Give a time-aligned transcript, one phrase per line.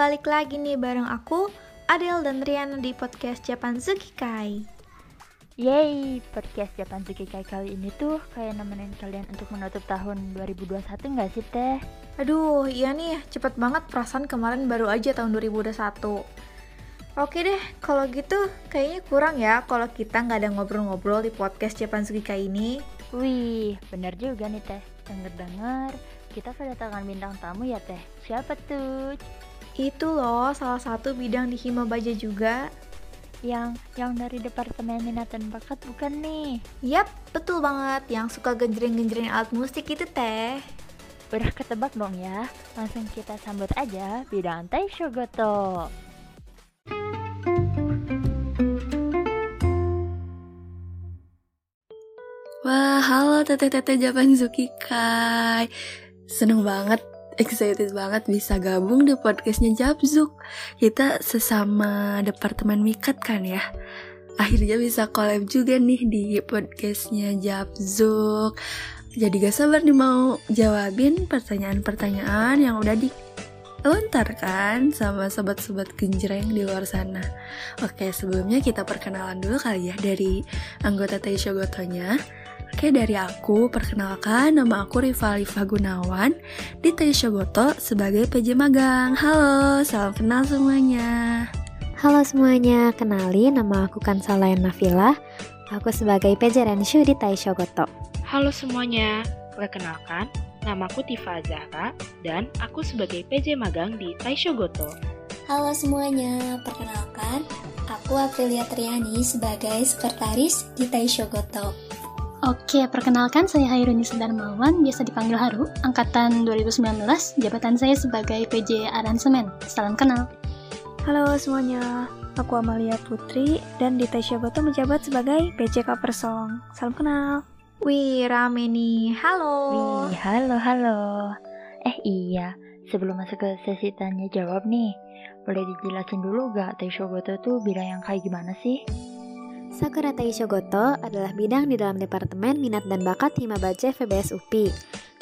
[0.00, 1.52] balik lagi nih bareng aku,
[1.84, 3.76] Adel dan Riana di podcast Japan
[4.16, 4.64] Kai.
[5.60, 11.30] Yeay, podcast Japan Kai kali ini tuh kayak nemenin kalian untuk menutup tahun 2021 nggak
[11.36, 11.76] sih teh?
[12.16, 16.24] Aduh, iya nih, cepet banget perasaan kemarin baru aja tahun 2021.
[17.20, 22.08] Oke deh, kalau gitu kayaknya kurang ya kalau kita nggak ada ngobrol-ngobrol di podcast Japan
[22.24, 22.80] Kai ini.
[23.12, 24.80] Wih, bener juga nih teh.
[25.12, 25.92] Denger-denger,
[26.32, 28.00] kita kedatangan bintang tamu ya teh.
[28.24, 29.20] Siapa tuh?
[29.80, 32.68] Itu loh, salah satu bidang di Hima Baja juga.
[33.40, 36.60] Yang yang dari Departemen Minat dan Bakat bukan nih?
[36.84, 38.04] Yap, betul banget.
[38.12, 40.60] Yang suka genjreng-genjreng alat musik itu teh.
[41.32, 42.44] Udah ketebak dong ya?
[42.76, 45.88] Langsung kita sambut aja bidang Taisho Goto.
[52.68, 55.72] Wah, halo teteh-teteh Japan Zuki Kai.
[56.28, 57.00] Seneng banget,
[57.40, 60.36] excited banget bisa gabung di podcastnya Japzuk.
[60.76, 63.64] Kita sesama departemen Mikat kan ya.
[64.36, 68.60] Akhirnya bisa collab juga nih di podcastnya Japzuk.
[69.16, 73.08] Jadi gak sabar nih mau jawabin pertanyaan-pertanyaan yang udah di
[73.80, 77.24] lontarkan sama sobat-sobat genjreng di luar sana.
[77.80, 80.44] Oke, sebelumnya kita perkenalan dulu kali ya dari
[80.84, 82.20] anggota Taisho Gotonya.
[82.70, 86.32] Oke, dari aku, perkenalkan nama aku Riva Liva Gunawan
[86.78, 89.18] di Taisho Goto sebagai PJ Magang.
[89.18, 91.44] Halo, salam kenal semuanya.
[91.98, 95.18] Halo semuanya, kenali nama aku Kansalayan Nafila.
[95.74, 97.90] Aku sebagai PJ Renshu di Taisho Goto.
[98.22, 99.26] Halo semuanya,
[99.58, 100.30] perkenalkan,
[100.62, 101.90] namaku Tifa Zahra
[102.22, 104.94] dan aku sebagai PJ Magang di Taisho Goto.
[105.50, 107.42] Halo semuanya, perkenalkan,
[107.90, 111.89] aku Aprilia Triani sebagai sekretaris di Taisho Goto.
[112.40, 117.04] Oke, perkenalkan saya Hairuni Sudarmawan, biasa dipanggil Haru, angkatan 2019,
[117.36, 119.52] jabatan saya sebagai PJ Aransemen.
[119.68, 120.24] Salam kenal.
[121.04, 122.08] Halo semuanya,
[122.40, 126.64] aku Amalia Putri dan di Taisha Goto menjabat sebagai PJ Cover Song.
[126.72, 127.44] Salam kenal.
[127.84, 129.12] Wih, rame nih.
[129.20, 130.08] Halo.
[130.08, 131.00] Wih, halo, halo.
[131.84, 132.56] Eh iya,
[132.88, 134.96] sebelum masuk ke sesi tanya jawab nih,
[135.44, 138.80] boleh dijelasin dulu gak Taisho Goto tuh bidang yang kayak gimana sih?
[139.70, 144.66] Sakura Taisho Goto adalah bidang di dalam Departemen Minat dan Bakat Himabace VBS UPI.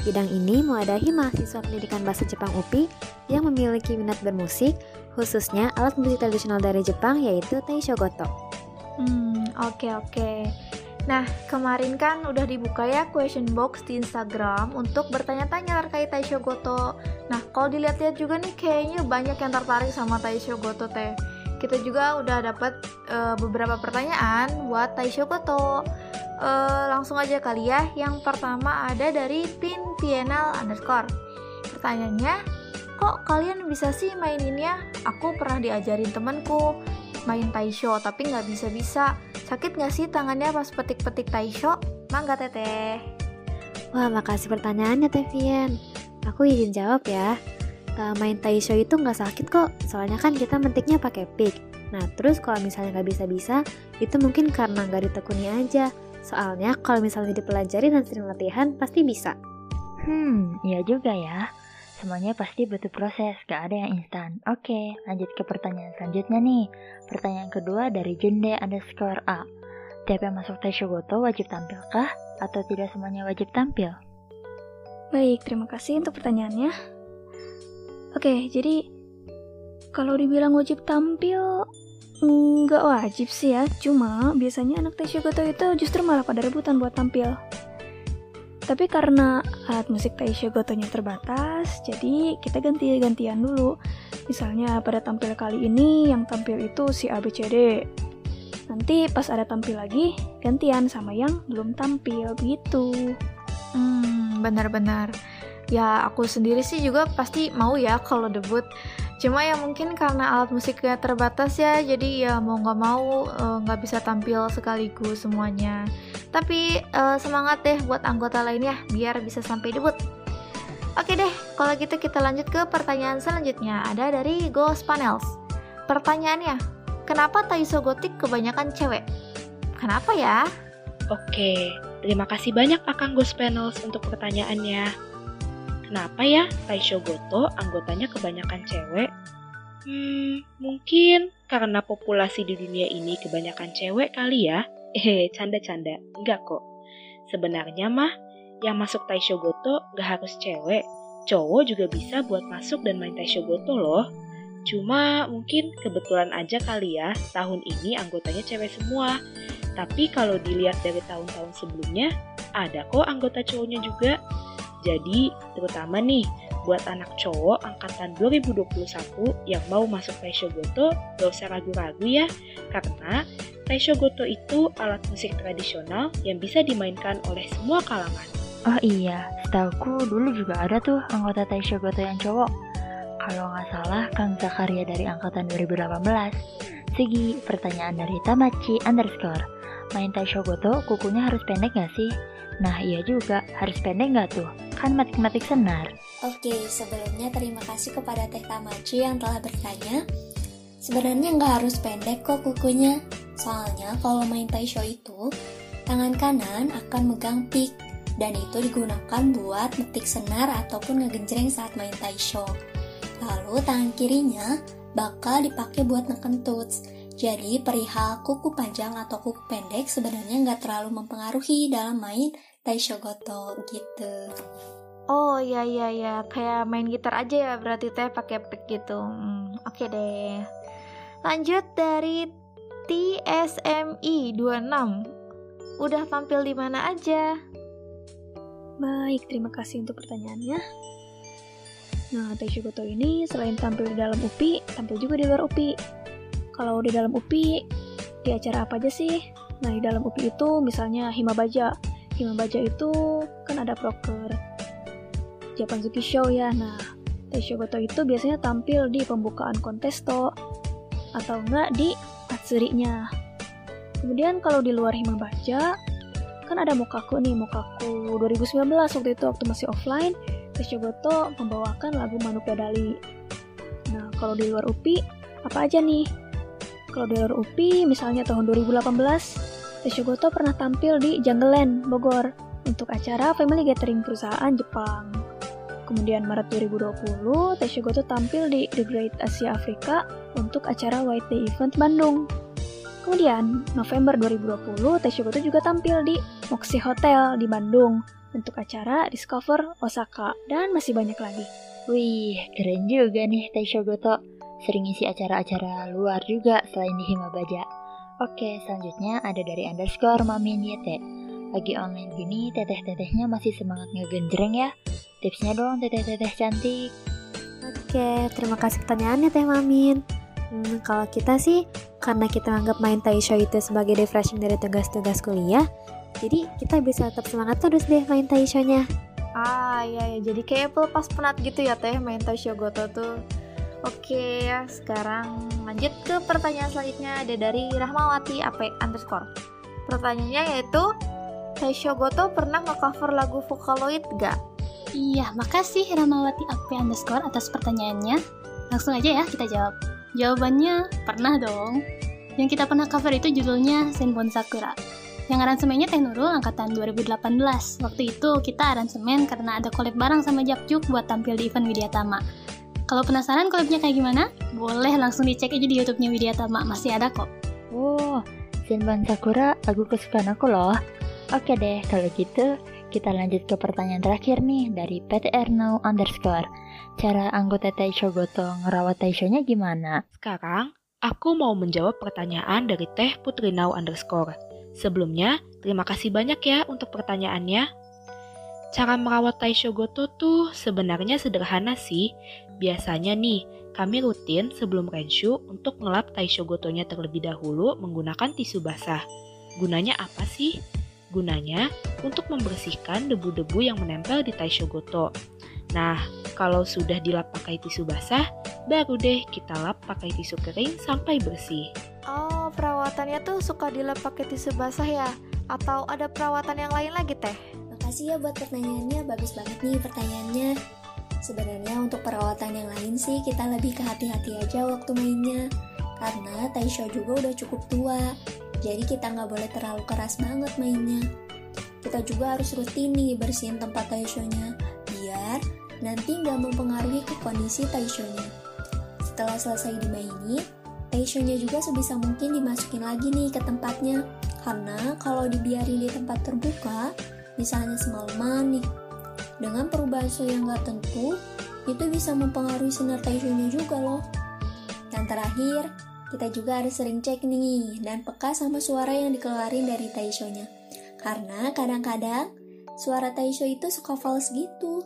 [0.09, 2.89] Bidang ini mewadahi mahasiswa pendidikan bahasa Jepang UPI
[3.29, 4.73] yang memiliki minat bermusik,
[5.13, 8.25] khususnya alat musik tradisional dari Jepang yaitu Taisho Goto.
[8.97, 10.09] Hmm, oke okay, oke.
[10.17, 10.41] Okay.
[11.05, 16.97] Nah, kemarin kan udah dibuka ya question box di Instagram untuk bertanya-tanya terkait Taisho Goto.
[17.29, 21.13] Nah, kalau dilihat-lihat juga nih kayaknya banyak yang tertarik sama Taisho Goto teh
[21.59, 22.79] kita juga udah dapat
[23.11, 25.83] uh, beberapa pertanyaan buat Taisho Koto.
[26.39, 27.91] Uh, langsung aja kali ya.
[27.99, 31.11] Yang pertama ada dari pin pienal underscore.
[31.75, 32.35] Pertanyaannya,
[32.97, 34.79] kok kalian bisa sih maininnya?
[35.03, 36.79] Aku pernah diajarin temanku
[37.27, 39.19] main Taisho tapi nggak bisa-bisa.
[39.51, 41.77] Sakit nggak sih tangannya pas petik-petik Taisho?
[42.15, 43.03] Mangga teteh.
[43.91, 45.75] Wah, makasih pertanyaannya Tevian.
[46.25, 47.58] Aku izin jawab ya
[47.99, 51.59] uh, main Taisho itu nggak sakit kok, soalnya kan kita mentiknya pakai pick.
[51.91, 53.67] Nah, terus kalau misalnya nggak bisa-bisa,
[53.99, 55.91] itu mungkin karena nggak ditekuni aja.
[56.23, 59.35] Soalnya kalau misalnya dipelajari dan sering latihan, pasti bisa.
[60.07, 61.51] Hmm, iya juga ya.
[61.99, 64.39] Semuanya pasti butuh proses, gak ada yang instan.
[64.47, 66.65] Oke, lanjut ke pertanyaan selanjutnya nih.
[67.11, 69.43] Pertanyaan kedua dari Jende underscore A.
[70.07, 72.07] Tiap yang masuk Taisho Goto wajib tampilkah?
[72.39, 73.91] Atau tidak semuanya wajib tampil?
[75.11, 76.98] Baik, terima kasih untuk pertanyaannya.
[78.19, 78.83] Oke, jadi
[79.95, 81.63] kalau dibilang wajib tampil,
[82.19, 83.63] nggak wajib sih ya.
[83.79, 87.39] Cuma biasanya anak Taishogoto itu justru malah pada rebutan buat tampil.
[88.67, 89.39] Tapi karena
[89.71, 93.79] alat musik Taishogotonya terbatas, jadi kita ganti-gantian dulu.
[94.27, 97.87] Misalnya pada tampil kali ini yang tampil itu si ABCD.
[98.67, 103.15] Nanti pas ada tampil lagi, gantian sama yang belum tampil gitu.
[103.79, 105.15] Hmm, benar-benar
[105.69, 108.65] ya aku sendiri sih juga pasti mau ya kalau debut.
[109.19, 113.79] Cuma ya mungkin karena alat musiknya terbatas ya jadi ya mau nggak mau eh, nggak
[113.79, 115.85] uh, bisa tampil sekaligus semuanya.
[116.31, 119.95] Tapi uh, semangat deh buat anggota lainnya biar bisa sampai debut.
[120.95, 123.83] Oke deh kalau gitu kita lanjut ke pertanyaan selanjutnya.
[123.91, 125.25] Ada dari Ghost Panels.
[125.91, 126.57] Pertanyaannya
[127.09, 129.03] kenapa Taiso Gotik kebanyakan cewek?
[129.79, 130.47] Kenapa ya?
[131.09, 131.73] Oke,
[132.05, 135.08] terima kasih banyak Akang Ghost Panels untuk pertanyaannya.
[135.89, 139.09] Kenapa ya Taisho Goto anggotanya kebanyakan cewek?
[139.89, 144.69] Hmm, mungkin karena populasi di dunia ini kebanyakan cewek kali ya.
[144.93, 145.97] Eh, canda-canda.
[146.13, 146.61] Enggak kok.
[147.33, 148.13] Sebenarnya mah,
[148.61, 150.85] yang masuk Taisho Goto gak harus cewek.
[151.25, 154.05] Cowok juga bisa buat masuk dan main Taisho Goto loh.
[154.69, 159.17] Cuma mungkin kebetulan aja kali ya, tahun ini anggotanya cewek semua.
[159.73, 162.13] Tapi kalau dilihat dari tahun-tahun sebelumnya,
[162.53, 164.21] ada kok anggota cowoknya juga.
[164.87, 166.23] Jadi, terutama nih,
[166.69, 172.27] buat anak cowok angkatan 2021 yang mau masuk Taisho Goto, gak usah ragu-ragu ya,
[172.71, 173.25] karena
[173.65, 178.29] Taisho Goto itu alat musik tradisional yang bisa dimainkan oleh semua kalangan.
[178.69, 182.51] Oh iya, setauku dulu juga ada tuh anggota Taisho Goto yang cowok
[183.29, 186.33] kalau nggak salah Kang Zakaria dari angkatan 2018.
[186.97, 189.45] Segi, pertanyaan dari Tamachi underscore.
[189.93, 192.11] Main Taisho Goto, kukunya harus pendek nggak sih?
[192.65, 194.68] Nah iya juga, harus pendek nggak tuh?
[194.79, 195.91] Kan matik-matik senar.
[196.23, 200.07] Oke, sebelumnya terima kasih kepada Teh Tamachi yang telah bertanya.
[200.79, 203.03] Sebenarnya nggak harus pendek kok kukunya.
[203.35, 205.35] Soalnya kalau main Taisho itu,
[205.83, 207.75] tangan kanan akan megang pick
[208.23, 212.47] dan itu digunakan buat metik senar ataupun ngegenjreng saat main Taisho.
[213.19, 214.59] Lalu tangan kirinya
[214.95, 216.87] bakal dipakai buat neken tuts.
[217.19, 222.31] Jadi perihal kuku panjang atau kuku pendek sebenarnya nggak terlalu mempengaruhi dalam main
[222.69, 224.29] Taishogoto gitu.
[225.09, 229.01] Oh iya iya iya, kayak main gitar aja ya berarti teh pakai pick gitu.
[229.01, 230.45] Hmm, Oke okay deh.
[231.25, 232.29] Lanjut dari
[232.85, 235.81] TSMI 26.
[235.81, 237.41] Udah tampil di mana aja?
[238.77, 240.61] Baik, terima kasih untuk pertanyaannya.
[242.13, 245.73] Nah, Taisho Goto ini selain tampil di dalam UPI, tampil juga di luar UPI.
[246.53, 247.65] Kalau di dalam UPI,
[248.29, 249.25] di acara apa aja sih?
[249.65, 251.88] Nah, di dalam UPI itu misalnya Himabaja.
[252.19, 252.91] Himabaja itu
[253.47, 254.35] kan ada proker
[255.55, 256.51] Japanzuki Show ya.
[256.51, 256.75] Nah,
[257.31, 260.35] Taisho Goto itu biasanya tampil di pembukaan kontesto
[261.15, 261.95] atau enggak di
[262.27, 263.07] Matsuri-nya.
[264.03, 265.75] Kemudian kalau di luar Himabaja,
[266.47, 270.15] kan ada Mokaku nih, Mokaku 2019 waktu itu waktu masih offline,
[270.59, 272.99] Goto membawakan lagu Manu Pedali.
[273.95, 274.99] Nah, kalau di luar UPI,
[275.47, 276.03] apa aja nih?
[276.91, 282.35] Kalau di luar UPI, misalnya tahun 2018, Goto pernah tampil di Jungleland, Bogor,
[282.67, 285.11] untuk acara Family Gathering perusahaan Jepang.
[285.89, 290.05] Kemudian Maret 2020, Goto tampil di The Great Asia Africa
[290.37, 292.29] untuk acara White Day Event Bandung.
[293.07, 296.21] Kemudian, November 2020, Goto juga tampil di
[296.53, 298.05] Moxie Hotel di Bandung
[298.37, 301.47] untuk acara Discover Osaka, dan masih banyak lagi.
[301.89, 304.21] Wih, keren juga nih Taisho Goto.
[304.69, 307.78] Sering isi acara-acara luar juga selain di Himabaja.
[308.19, 310.99] Oke, selanjutnya ada dari underscore Mamin Yete.
[311.55, 314.75] Lagi online gini, teteh-tetehnya masih semangat ngegenjreng ya.
[315.23, 316.91] Tipsnya dong teteh-teteh cantik.
[317.63, 320.03] Oke, terima kasih pertanyaannya Teh Mamin.
[320.51, 321.71] Hmm, kalau kita sih,
[322.03, 325.71] karena kita anggap main Taisho itu sebagai refreshing dari tugas-tugas kuliah,
[326.19, 328.83] jadi kita bisa tetap semangat terus deh main Taisho-nya.
[329.39, 333.23] Ah iya ya, jadi kayak pelepas penat gitu ya teh main Taisho Goto tuh.
[333.87, 339.31] Oke sekarang lanjut ke pertanyaan selanjutnya ada dari Rahmawati AP underscore.
[339.87, 340.85] Pertanyaannya yaitu,
[341.57, 344.37] Taisho Goto pernah nge-cover lagu Vocaloid gak?
[344.93, 348.19] Iya, makasih Rahmawati AP underscore atas pertanyaannya.
[348.69, 349.75] Langsung aja ya kita jawab.
[350.19, 351.81] Jawabannya pernah dong.
[352.35, 354.75] Yang kita pernah cover itu judulnya Senbon Sakura.
[355.29, 357.15] Yang aransemennya Teh Nurul angkatan 2018.
[357.85, 362.19] Waktu itu kita aransemen karena ada collab bareng sama Japjuk buat tampil di event Widyatama.
[362.89, 364.33] Kalau penasaran collabnya kayak gimana?
[364.57, 367.29] Boleh langsung dicek aja di YouTube-nya Widyatama, masih ada kok.
[367.69, 368.25] Wow,
[368.65, 370.73] Zenban Sakura lagu kesukaan aku loh.
[371.29, 372.57] Oke deh, kalau gitu
[372.89, 376.49] kita lanjut ke pertanyaan terakhir nih dari PTR Now underscore.
[376.97, 380.09] Cara anggota Taisho Goto ngerawat Taisho-nya gimana?
[380.17, 380.73] Sekarang,
[381.05, 384.33] aku mau menjawab pertanyaan dari Teh Putri Now underscore.
[384.73, 387.69] Sebelumnya, terima kasih banyak ya untuk pertanyaannya.
[388.73, 392.17] Cara merawat Taisho Goto tuh sebenarnya sederhana sih.
[392.59, 393.47] Biasanya nih,
[393.79, 399.03] kami rutin sebelum renshu untuk ngelap Taisho Gotonya terlebih dahulu menggunakan tisu basah.
[399.63, 400.59] Gunanya apa sih?
[401.15, 401.71] Gunanya
[402.03, 405.15] untuk membersihkan debu-debu yang menempel di Taisho Goto.
[405.73, 406.01] Nah,
[406.35, 408.27] kalau sudah dilap pakai tisu basah,
[408.67, 411.71] baru deh kita lap pakai tisu kering sampai bersih.
[412.09, 415.09] Oh, perawatannya tuh suka dilap pakai tisu basah ya?
[415.49, 417.37] Atau ada perawatan yang lain lagi teh?
[417.73, 420.78] Makasih ya buat pertanyaannya, bagus banget nih pertanyaannya.
[421.19, 425.51] Sebenarnya untuk perawatan yang lain sih kita lebih ke hati-hati aja waktu mainnya.
[425.99, 427.99] Karena Taisho juga udah cukup tua,
[428.63, 431.03] jadi kita nggak boleh terlalu keras banget mainnya.
[431.83, 434.55] Kita juga harus rutin nih bersihin tempat Taisho-nya,
[434.87, 435.43] biar
[435.83, 438.27] nanti nggak mempengaruhi ke kondisi Taisho-nya.
[439.03, 440.47] Setelah selesai dimainin,
[440.89, 444.07] Taishonya juga sebisa mungkin dimasukin lagi nih ke tempatnya.
[444.47, 446.95] Karena kalau dibiarin di tempat terbuka,
[447.37, 448.67] misalnya semalaman nih,
[449.39, 451.15] dengan perubahan suhu yang gak tentu,
[451.71, 454.03] itu bisa mempengaruhi sinar Taishonya juga loh.
[454.89, 455.69] yang terakhir,
[456.09, 460.49] kita juga harus sering cek nih dan peka sama suara yang dikeluarin dari Taisho-nya.
[460.97, 462.33] Karena kadang-kadang
[462.81, 464.81] suara Taisho itu suka false gitu.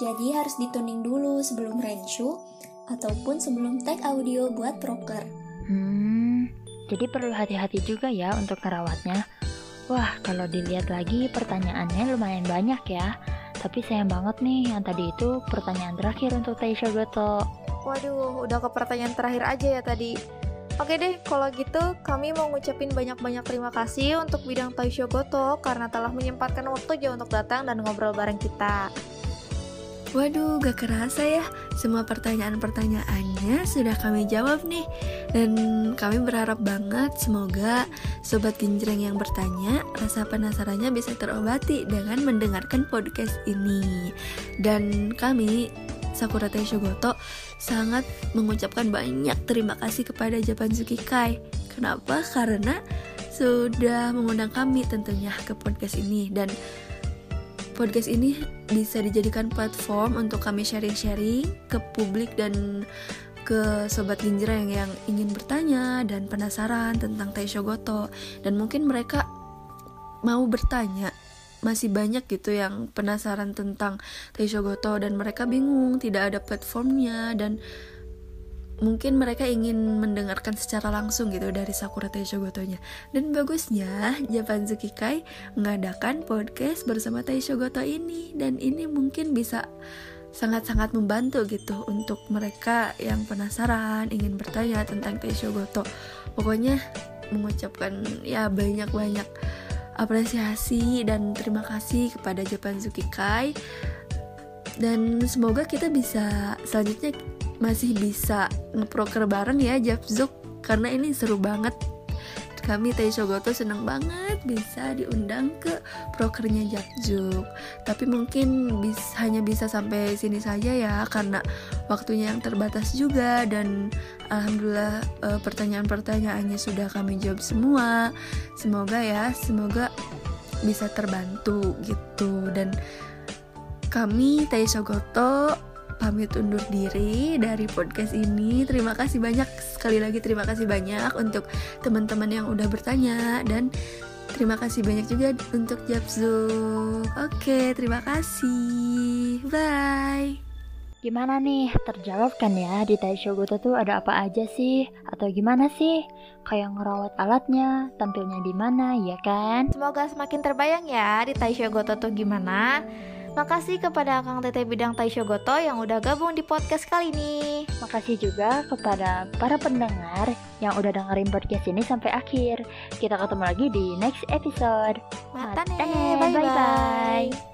[0.00, 2.40] Jadi harus dituning dulu sebelum renshu
[2.88, 5.22] ataupun sebelum tag audio buat proker.
[5.68, 6.50] Hmm,
[6.88, 9.28] jadi perlu hati-hati juga ya untuk ngerawatnya.
[9.92, 13.20] Wah, kalau dilihat lagi pertanyaannya lumayan banyak ya.
[13.62, 17.46] Tapi sayang banget nih yang tadi itu pertanyaan terakhir untuk Taisho Goto.
[17.86, 20.18] Waduh, udah ke pertanyaan terakhir aja ya tadi.
[20.82, 25.86] Oke deh, kalau gitu kami mau ngucapin banyak-banyak terima kasih untuk bidang Taisho Goto karena
[25.86, 28.90] telah menyempatkan waktu aja untuk datang dan ngobrol bareng kita.
[30.12, 31.44] Waduh, gak kerasa ya.
[31.80, 34.84] Semua pertanyaan-pertanyaannya sudah kami jawab nih.
[35.32, 35.56] Dan
[35.96, 37.88] kami berharap banget semoga
[38.20, 44.12] Sobat Genjreng yang bertanya rasa penasarannya bisa terobati dengan mendengarkan podcast ini.
[44.60, 45.72] Dan kami
[46.12, 47.16] Sakura Taisho Goto
[47.56, 48.04] sangat
[48.36, 51.40] mengucapkan banyak terima kasih kepada Japanzuki Kai.
[51.72, 52.20] Kenapa?
[52.20, 52.84] Karena
[53.32, 56.52] sudah mengundang kami tentunya ke podcast ini dan
[57.72, 58.36] podcast ini
[58.68, 62.84] bisa dijadikan platform untuk kami sharing-sharing ke publik dan
[63.42, 68.12] ke sobat Ginjreng yang ingin bertanya dan penasaran tentang Taisho Goto.
[68.44, 69.26] Dan mungkin mereka
[70.22, 71.10] mau bertanya.
[71.62, 73.98] Masih banyak gitu yang penasaran tentang
[74.34, 77.58] Taisho Goto dan mereka bingung tidak ada platformnya dan
[78.82, 82.82] mungkin mereka ingin mendengarkan secara langsung gitu dari Sakura Taisho Goto-nya.
[83.14, 85.22] Dan bagusnya Japan Kai
[85.54, 89.70] mengadakan podcast bersama Taisho Goto ini dan ini mungkin bisa
[90.34, 95.86] sangat-sangat membantu gitu untuk mereka yang penasaran ingin bertanya tentang Taisho Goto.
[96.34, 96.82] Pokoknya
[97.30, 99.28] mengucapkan ya banyak-banyak
[99.96, 102.80] apresiasi dan terima kasih kepada Japan
[103.12, 103.54] Kai
[104.80, 107.12] dan semoga kita bisa selanjutnya
[107.62, 110.34] masih bisa ngeproker bareng ya Japzuk
[110.66, 111.72] karena ini seru banget.
[112.62, 115.82] Kami Taisho Goto seneng banget bisa diundang ke
[116.14, 117.42] prokernya Japzuk
[117.82, 121.42] tapi mungkin bis, hanya bisa sampai sini saja ya karena
[121.90, 123.42] waktunya yang terbatas juga.
[123.50, 123.90] Dan
[124.30, 128.14] alhamdulillah uh, pertanyaan-pertanyaannya sudah kami jawab semua.
[128.54, 129.90] Semoga ya semoga
[130.62, 132.46] bisa terbantu gitu.
[132.54, 132.70] Dan
[133.90, 135.71] kami Taisho Goto
[136.02, 138.66] pamit undur diri dari podcast ini.
[138.66, 139.46] Terima kasih banyak
[139.78, 141.46] sekali lagi terima kasih banyak untuk
[141.86, 143.70] teman-teman yang udah bertanya dan
[144.34, 146.50] terima kasih banyak juga untuk Japzu.
[147.06, 149.46] Oke, terima kasih.
[149.46, 150.42] Bye.
[151.02, 154.86] Gimana nih, terjawab kan ya di Taisho Goto tuh ada apa aja sih?
[155.06, 156.02] Atau gimana sih?
[156.42, 159.70] Kayak ngerawat alatnya, tampilnya di mana, ya kan?
[159.70, 162.86] Semoga semakin terbayang ya di Taisho Goto tuh gimana.
[163.32, 167.64] Makasih kepada Kang Tete Bidang Taisho Goto yang udah gabung di podcast kali ini.
[167.80, 170.28] Makasih juga kepada para pendengar
[170.60, 172.60] yang udah dengerin podcast ini sampai akhir.
[173.00, 175.00] Kita ketemu lagi di next episode.
[175.32, 177.51] Matane, bye-bye.